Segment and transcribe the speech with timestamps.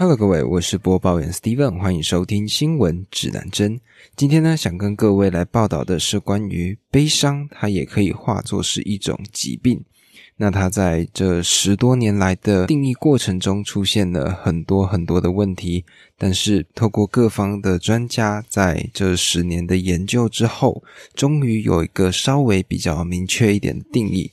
[0.00, 3.80] Hello，各位，我是播报员 Steven，欢迎收听新闻指南针。
[4.14, 9.82] 今天呢，想跟各位来报道的是关于悲伤，它也可以化作是一种疾病。
[10.36, 15.84] 那它在这十多年来的定义过程中，出现了很多很多的问题。
[16.16, 24.30] 但是，透过各方的专家在这十年的研究之后，终于有一个稍微比较明确一点的定义。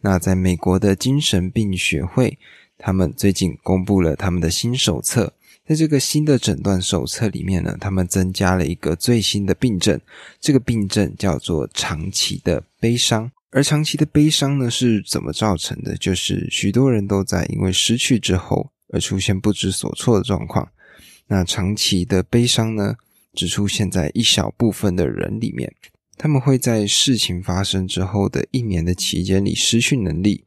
[0.00, 2.38] 那在美国的精神病学会。
[2.78, 5.32] 他们最近公布了他们的新手册，
[5.66, 10.00] 在这个新的诊断手册里面呢，他们增加了一个最新的病症，
[10.40, 13.30] 这个病症叫做长期的悲伤。
[13.50, 15.96] 而长期的悲伤呢，是怎么造成的？
[15.96, 20.68] 就是许多人都在因为失去之后而出现不知所措的状况。
[21.26, 22.94] 那长期的悲伤呢，
[23.34, 25.74] 只出现在一小部分的人里面，
[26.16, 30.44] 他们会在事情发生之后的一年的期间里失去能力。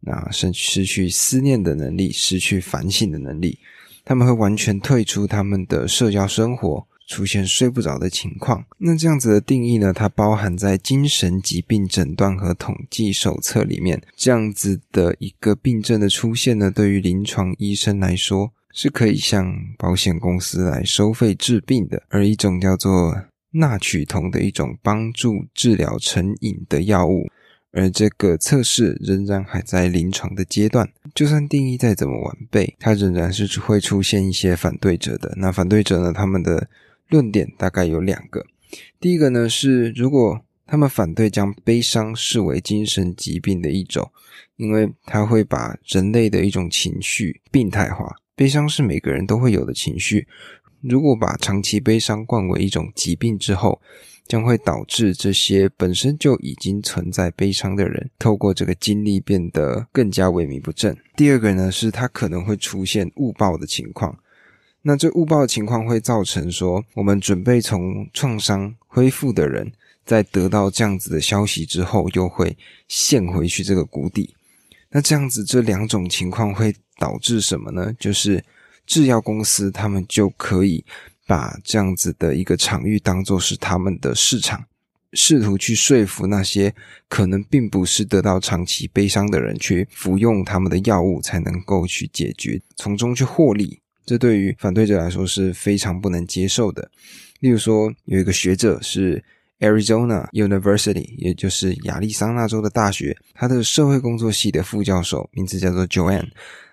[0.00, 3.58] 那失失去思念的能力，失去反省的能力，
[4.04, 8.64] 他们会完全退出他们的社交生活，出现睡不着的情况。
[8.78, 9.92] 那这样子的定义呢？
[9.92, 14.00] 它包含在精神疾病诊断和统计手册里面。
[14.16, 22.02] 这样子的一个病症的出现呢，对于临床医生来说，是可以向保险公司来收费治病的。
[22.08, 27.26] 而一种叫做纳曲酮的一种帮助治疗成瘾的药物。
[27.78, 35.32] 而这个测试仍然还在临床的阶段，就算定义再怎么完备，它仍然是会出现一些反对者的。
[35.36, 36.12] 那反对者呢？
[36.12, 36.68] 他们的
[37.08, 38.44] 论点大概有两个。
[38.98, 44.10] 第一个呢是，如果他们反对将悲伤视为精神疾病的一种，
[44.56, 48.16] 因为它会把人类的一种情绪病态化。
[48.34, 50.26] 悲伤是每个人都会有的情绪，
[50.80, 53.80] 如果把长期悲伤冠为一种疾病之后。
[54.28, 60.96] 将会导致这些本身就已经存在悲伤的人，透过这个经历变得更加萎靡不振。
[61.16, 64.16] 第二个呢，是他可能会出现误报的情况。
[64.82, 69.72] 那这误报的情况会造成说，我们准备从创伤恢复的人，
[70.04, 72.56] 在得到这样子的消息之后，又会
[72.86, 74.34] 陷回去这个谷底。
[74.90, 77.92] 那这样子，这两种情况会导致什么呢？
[77.98, 78.42] 就是
[78.86, 80.84] 制药公司他们就可以。
[81.28, 84.64] 把这样子的一个场域当做是他们的市场，
[85.12, 86.74] 试图去说服那些
[87.06, 93.78] 可能并不是得到长期悲伤的人去服用他们的药物，才能够去解决，从中去获利。
[94.06, 96.90] 这对于反对者来说是非常不能接受的。
[97.40, 99.22] 例如说，有一个学者是
[99.60, 106.30] Arizona University，也就是亚利桑那州的大学，他的社会工作系的副教授，名字叫做 Joanne，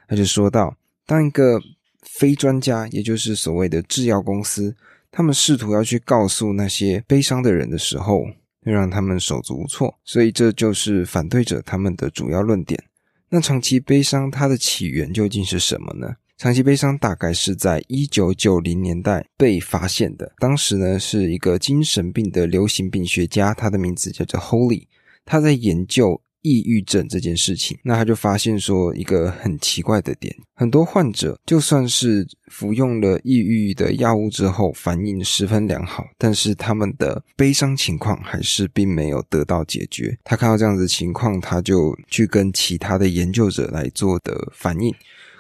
[0.08, 1.60] 他就说到，当一个
[2.06, 4.76] 非专家，也就是所谓的制药公司，
[5.12, 8.24] 他们试图要去告诉那些悲伤的人的时候，
[8.64, 9.94] 会让他们手足无措。
[10.04, 12.82] 所以这就是反对者他们的主要论点。
[13.30, 16.16] 那长期悲伤它的起源究竟是什么呢？
[16.38, 20.32] 长期悲伤大概是在一九九零年代被发现的。
[20.38, 24.86] 当时呢，是一个精神病的流行病学家，他的名字叫做 Holy，
[25.26, 26.22] 他在研究。
[26.46, 40.16] 抑郁症这件事情，那他就发现说一个很奇怪的点，很多患者就算是服用了抑郁的药物之后，反应十分良好，但是他们的悲伤情况还是并没有得到解决。
[40.24, 44.94] 他看到这样子情况，他就去跟其他的研究者来做的反应。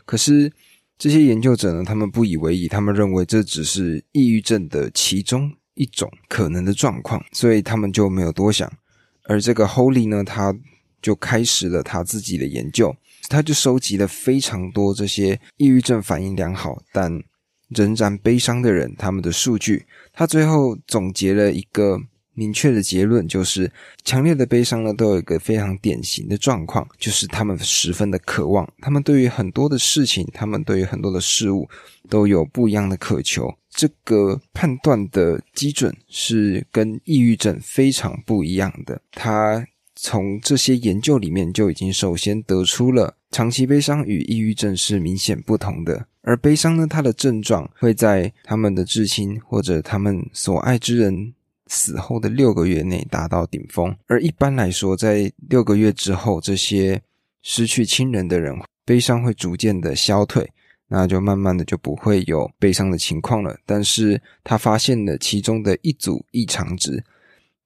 [0.05, 0.51] 可是
[0.97, 8.67] 这些研究者呢，他们不以为意，他们认为这只是抑郁症的其中一种可能的状况，所以他们就没有多想。
[9.27, 10.55] 而这个 Holy 呢，他
[11.05, 12.91] 就开始了他自己的研究，
[13.29, 17.21] 他就收集了非常多这些抑郁症反应良好但
[17.69, 19.85] 仍然悲伤的人他们的数据。
[20.11, 22.01] 他最后总结了一个
[22.33, 23.71] 明确的结论，就是
[24.03, 31.69] 强烈的悲伤呢都有一个非常典型的状况，就是他们十分的渴望，他们对于很多的事情，他们对于很多的事物
[32.09, 33.53] 都有不一样的渴求。
[33.69, 39.67] 这个判断的基准是跟抑郁症非常不一样的，他。
[39.95, 46.05] 从这些研究里面就已经首先得出了长期悲伤与抑郁症是明显不同的。
[46.21, 51.33] 而悲伤呢，它的症状会在他们的至亲或者他们所爱之人
[51.67, 53.95] 死后的六个月内达到顶峰。
[54.07, 57.01] 而一般来说，在六个月之后，这些
[57.41, 60.51] 失去亲人的人悲伤会逐渐的消退，
[60.87, 63.57] 那就慢慢的就不会有悲伤的情况了。
[63.65, 67.03] 但是他发现了其中的一组异常值，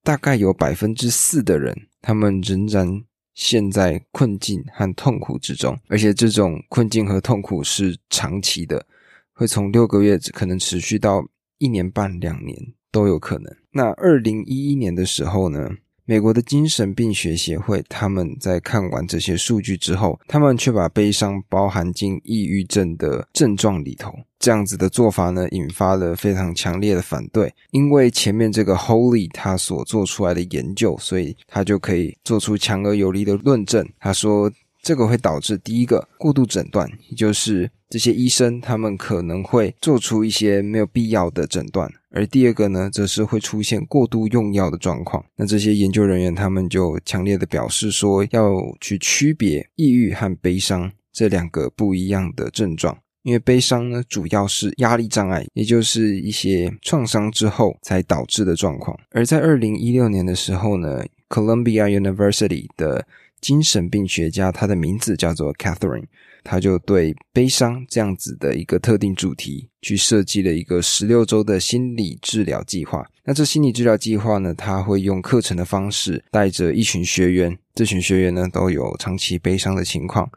[0.04, 1.74] 大概有百分之四的人。
[2.02, 3.04] 他们仍然
[3.34, 8.86] 陷在困境和痛苦之中，而且这种困境和痛苦是长期的，
[9.34, 11.26] 会从六个月可能持续到
[11.58, 12.58] 一年半、两年
[12.92, 13.56] 都有可能。
[13.72, 15.70] 那二零一一年的时候呢，
[16.10, 24.12] 美国的精神病学协会他们在看完这些数据之后，他们却把悲伤包含进抑郁症的症状里头。
[24.40, 27.54] 这样子的做法呢，引发了非常强烈的反对。
[27.70, 33.88] 因为前面这个 Holy 他所做出来的研究，所以他就可以做出强而有力的论证。
[34.00, 34.52] 他说。
[34.82, 45.24] 这个会导致第一个过度诊断，也就是这些医生他们可能会做出一些没有必要的诊断；而第二个呢，则是会出现过度用药的状况。
[45.36, 58.98] 那这些研究人员他们就强烈的表示说，要去区别抑郁和悲伤这两个不一样的症状，因为悲伤呢主要是压力障碍，也就是一些创伤之后才导致的状况。
[59.12, 63.06] 而在二零一六年的时候呢，Columbia University 的
[63.42, 66.06] 精神病学家，他的名字叫做 Catherine，
[66.44, 73.06] 他就对悲伤这样子的一个特定主题，去设计了一个十六周的心理治疗计划。
[73.24, 80.30] 那这心理治疗计划呢，他会用课程的方式，带着一群学员，这群学员呢都有长期悲伤的情况，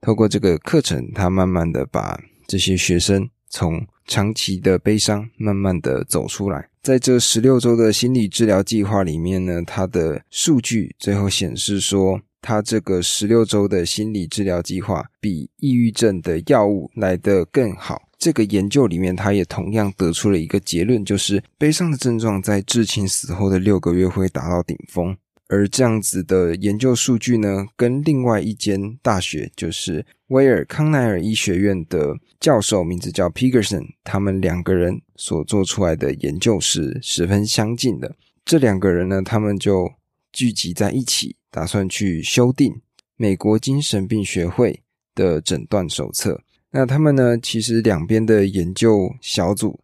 [0.00, 6.68] 透过这个课程，他慢慢的把这些学生从长期的悲伤慢慢的走出来。
[6.82, 12.20] 在这十六周的心理治疗计划里面呢，他的数据最后显示说。
[12.44, 18.02] 他这个十六周的心理治疗计划比抑郁症的药物来得更好。
[18.18, 25.16] 这个研究里面，他也同样得出了一个结论，就是悲伤的症状在至亲死后的六个月会达到顶峰。
[25.48, 38.16] 而这样子的研究数据呢，跟另外一间大学，就是威尔康奈尔医学院的教授，名字叫 Peterson，他们两个人所做出来的研究是十分相近的。
[38.44, 39.90] 这两个人呢，他们就
[40.32, 41.36] 聚集在一起。
[41.54, 42.74] 打算去修订
[43.16, 44.82] 美国精神病学会
[45.14, 46.40] 的诊断手册。
[46.72, 47.38] 那他们呢？
[47.38, 49.78] 其实两边的研究小组，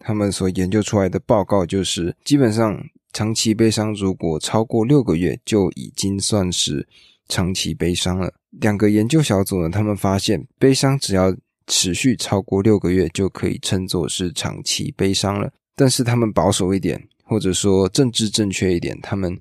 [0.00, 2.76] 他们所研究出来的报告就是，基本上
[3.12, 6.84] 长期悲伤如果超过六个月，就已经算是
[7.28, 8.34] 长期悲伤了。
[8.50, 11.32] 两个研究小组呢，他们发现悲伤只要
[11.68, 15.52] 持续超过六个月，就可以称作是长期悲伤了。
[15.76, 19.38] 但是他们保守一点，或者说政治正确一点，他们。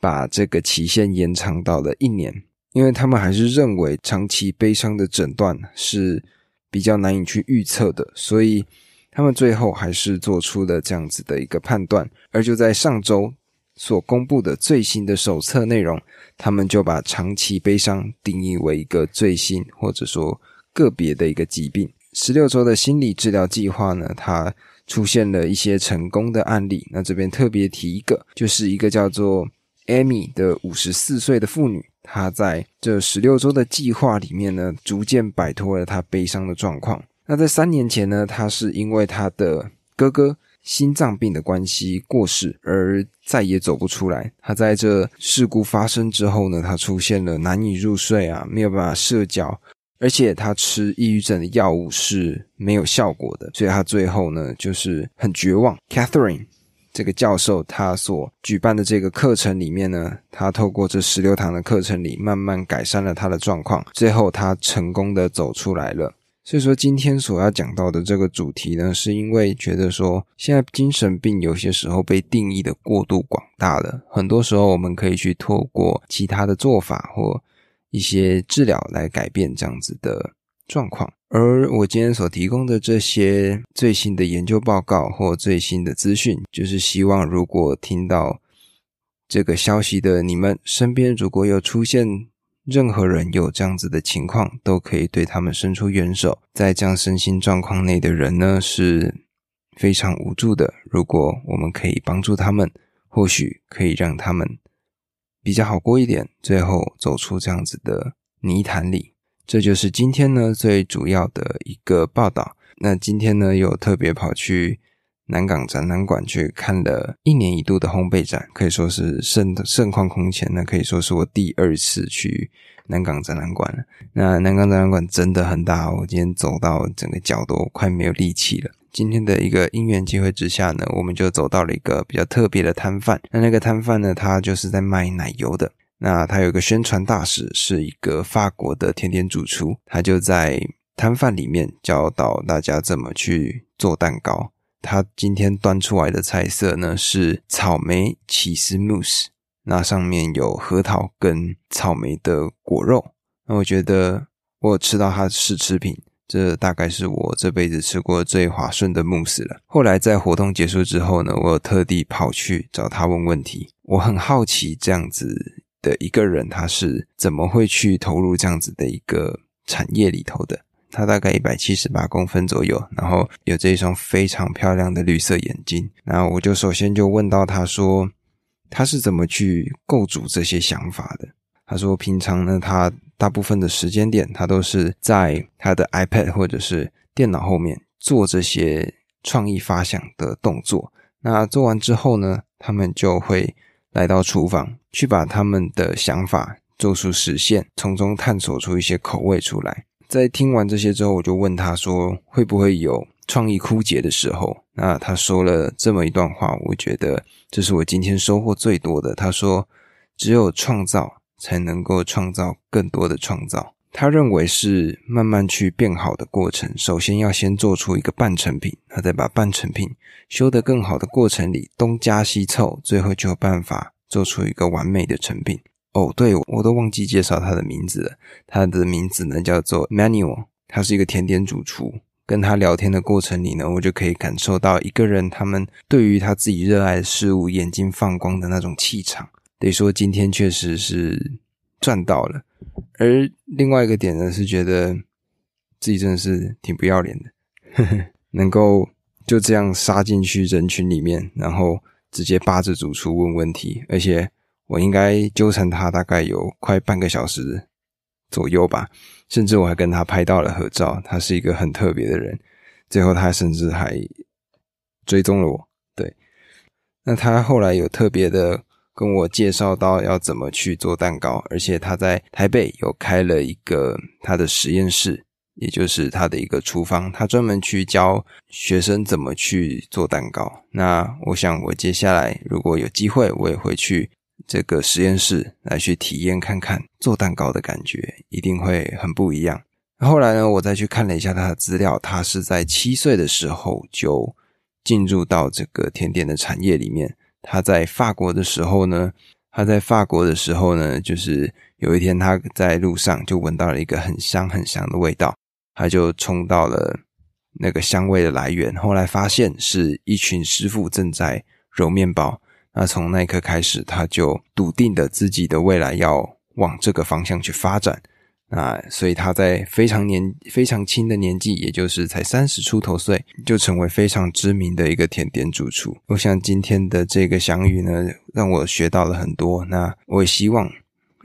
[0.00, 2.42] 把这个期限延长到了一年，
[2.72, 6.22] 因为他们还是认为长期悲伤的诊断是
[6.70, 8.64] 比较难以去预测的，所以
[9.10, 12.08] 他们最后还是做出了这样子的一个判断。
[12.30, 13.34] 而就在上周
[13.74, 16.00] 所公布的最新的手册内容，
[16.36, 20.40] 他们就把长期悲伤定义为一个最新或者说
[20.72, 21.90] 个别的一个疾病。
[22.12, 24.54] 十六周的心理治疗计划呢，它
[24.86, 26.86] 出现了一些成功的案例。
[26.92, 29.48] 那这边特别提一个，就是一个叫做。
[29.88, 37.02] Amy 的五十四岁的妇女，她在这十六周的计划里面呢，逐渐摆脱了她悲伤的状况。
[37.26, 44.30] 那在三年前呢，她是因为她的哥哥心脏病的关系过世，而再也走不出来。
[44.40, 49.58] 她在这事故发生之后呢，她出现了难以入睡啊，没有办法社交，
[49.98, 55.76] 而且她吃抑郁症的药物是没有效果的，所以她最后呢，就是很绝望。
[55.88, 56.44] Catherine。
[56.98, 66.12] 这个教授他所举办的这个课程里面呢，他透过这十六堂的课程里，慢慢改善了他的状况，最后他成功的走出来了。
[66.42, 77.40] 所以说，今天所要讲到的这个主题呢，是因为觉得说，现在精神病有些时候被定义的过度广大了，很多时候我们可以去透过其他的做法或
[77.90, 80.32] 一些治疗来改变这样子的
[80.68, 81.12] 状况。
[81.30, 88.40] 而我今天所提供的这些最新的研究报告或最新的资讯，就是希望如果听到
[89.26, 92.06] 这个消息的你们身边如果有出现
[92.64, 96.38] 任何人有这样子的情况，都可以对他们伸出援手。
[96.54, 99.14] 在这样身心状况内的人呢，是
[99.76, 100.72] 非常无助的。
[100.90, 102.70] 如果我们可以帮助他们，
[103.06, 104.58] 或许可以让他们
[105.42, 109.14] 比较好过一点，最后走出这样子的泥潭里。
[109.48, 112.54] 这就是今天呢最主要的一个报道。
[112.80, 114.78] 那今天呢又特别跑去
[115.28, 120.46] 南港展览馆去看了一年一度的烘焙展，可以说是盛盛况空前。
[120.52, 122.50] 那可以说是我第二次去
[122.88, 123.82] 南港展览馆了。
[124.12, 128.70] 那南港展览馆真的很大，我今天走到整个脚都快没有力气了。
[128.92, 133.18] 今天的一个因缘机会之下呢，我们就走到了一个比较特别的摊贩。
[133.30, 135.72] 那那个摊贩呢，他就是在卖奶油的。
[135.98, 140.60] 那他有个宣传大使，是一个法国的甜点主厨，他就在
[140.96, 144.52] 摊贩里面教导大家怎么去做蛋糕。
[144.80, 149.30] 他今天端出来的菜色呢是草莓起司慕斯，
[149.64, 153.12] 那上面有核桃跟草莓的果肉。
[153.46, 154.28] 那我觉得
[154.60, 159.60] 我有吃到他的试吃品，这大概是我这辈子吃过最滑顺的慕斯了。
[159.66, 163.74] 后来在活动结束之后呢，我有特地跑去找他问问题。
[163.82, 170.60] 我很好奇这样子的一个人，他是怎么会去投入这样子的一个产业里头的？
[170.90, 175.90] 他大概一百七十八公分左右，然后有这一双非常漂亮的绿色眼睛。
[176.04, 178.10] 然后我就首先就问到他说，
[178.70, 181.28] 他是怎么去构筑这些想法的？
[181.66, 182.92] 他说平常呢，他。
[183.20, 188.94] 大部分的时间点，他都是在他的 iPad 或者是电脑后面做这些
[189.24, 190.92] 创意发想的动作。
[191.22, 193.56] 那做完之后呢，他们就会
[193.90, 199.84] 来到厨房，去把他们的想法做出实现，从中探索出一些口味出来。
[200.08, 209.14] 在听完这些之后，我就问他说：“会不会有创意枯竭的时候？”那他说了这么一段话，我觉得这是我今天收获最多的。
[209.14, 209.68] 他说
[210.16, 213.76] ：“只有创造。”才能够创造更多的创造。
[213.92, 216.68] 他认为是慢慢去变好的过程。
[216.76, 219.88] 首先要先做出一个半成品，那再把半成品
[220.28, 225.60] 修得更好的过程里东加西凑，最后就有办法做出一个完美的成品。
[225.92, 228.12] 哦，对，我都忘记介绍他的名字了。
[228.46, 231.94] 他的名字呢叫做 Manuel，他是一个甜点主厨。
[232.26, 239.26] 跟他聊天的过程里呢，我就可以感受到一个人他们对于他自己热爱的事物眼睛放光的那种气场。
[239.58, 241.40] 得说今天确实是
[241.80, 242.42] 赚到了，
[242.98, 244.94] 而另外一个点呢，是觉得
[245.80, 248.86] 自己真的是挺不要脸的， 能够
[249.26, 254.30] 就这样杀进去人群里面，然后直接扒着主厨问问题，而且
[254.66, 257.68] 我应该纠缠他大概有快半个小时
[258.30, 258.88] 左右吧，
[259.28, 262.38] 甚至我还跟他拍到了合照，他是一个很特别的人，
[262.88, 263.98] 最后他甚至还
[265.06, 266.14] 追踪了我，对，
[267.04, 268.64] 那他后来有特别的。
[268.98, 275.24] 跟我介绍到要怎么去做蛋糕，而且他在台北有开了一个他的实验室，
[275.58, 280.50] 也就是他的一个厨房，他专门去教学生怎么去做蛋糕。
[280.70, 284.08] 那我想，我接下来如果有机会，我也会去
[284.46, 289.60] 这个实验室来去体验看看做蛋糕的感觉，一定会很不一样。
[289.98, 294.32] 后来呢，我再去看了一下他的资料，他是在七岁的时候就
[294.84, 297.16] 进入到这个甜点的产业里面。
[297.42, 299.12] 他在法国的时候呢，
[299.50, 305.36] 他在法国的时候呢，就是有一天他在路上就闻到了一个很香很香的味道，
[305.78, 306.98] 他就冲到了
[307.52, 312.42] 那个香味的来源，后来发现是一群师傅正在揉面包。
[312.74, 318.02] 那从那一刻开始，他就笃定的自己的未来要往这个方向去发展。
[318.48, 325.96] 啊，所以他在非常年非常轻的年纪，也就是才三十出头岁，就成为非常知名的一个甜点主厨。
[326.06, 329.64] 我想今天的这个相遇呢，让我学到了很多。
[329.66, 330.68] 那我也希望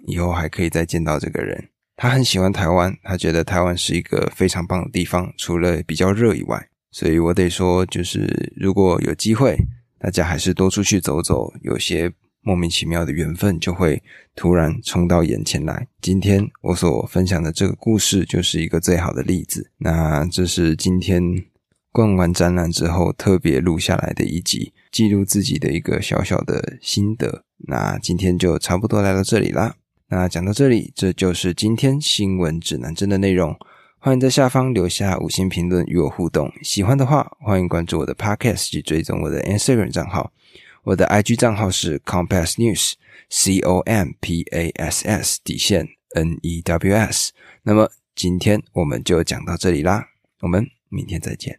[0.06, 1.70] 以后还可以再见到这个人。
[2.04, 6.68] 他很喜欢台湾，他觉得台湾是一个非常棒的地方，除了比较热以外。
[6.92, 9.56] 所以我得说，就是如果有机会，
[10.00, 12.12] 大家还是多出去走走，有些。
[12.42, 14.04] 莫名其妙的缘分就会
[14.36, 15.88] 突然冲到眼前来。
[16.02, 19.72] 今天我所分享的这个故事就是一个最好的例子。
[19.78, 21.24] 那这是今天
[21.94, 27.46] 逛完展览之后特别录下来的一集，记录自己的一个小小的心得。
[27.60, 29.78] 那今天就差不多来到这里啦。
[30.10, 33.58] 那讲到这里，这就是今天新闻指南针的内容。
[33.98, 36.52] 欢迎在下方留下五星评论与我互动。
[36.62, 40.32] 喜欢的话，欢迎关注我的 Podcast 及追踪我的 Instagram 账号。
[40.84, 47.32] 我的 IG 账号是 Compass News，C O M P A S S 底线 N E W S。
[47.64, 50.10] 那么今天我们就讲到这里啦，
[50.42, 51.52] 我们明天再见。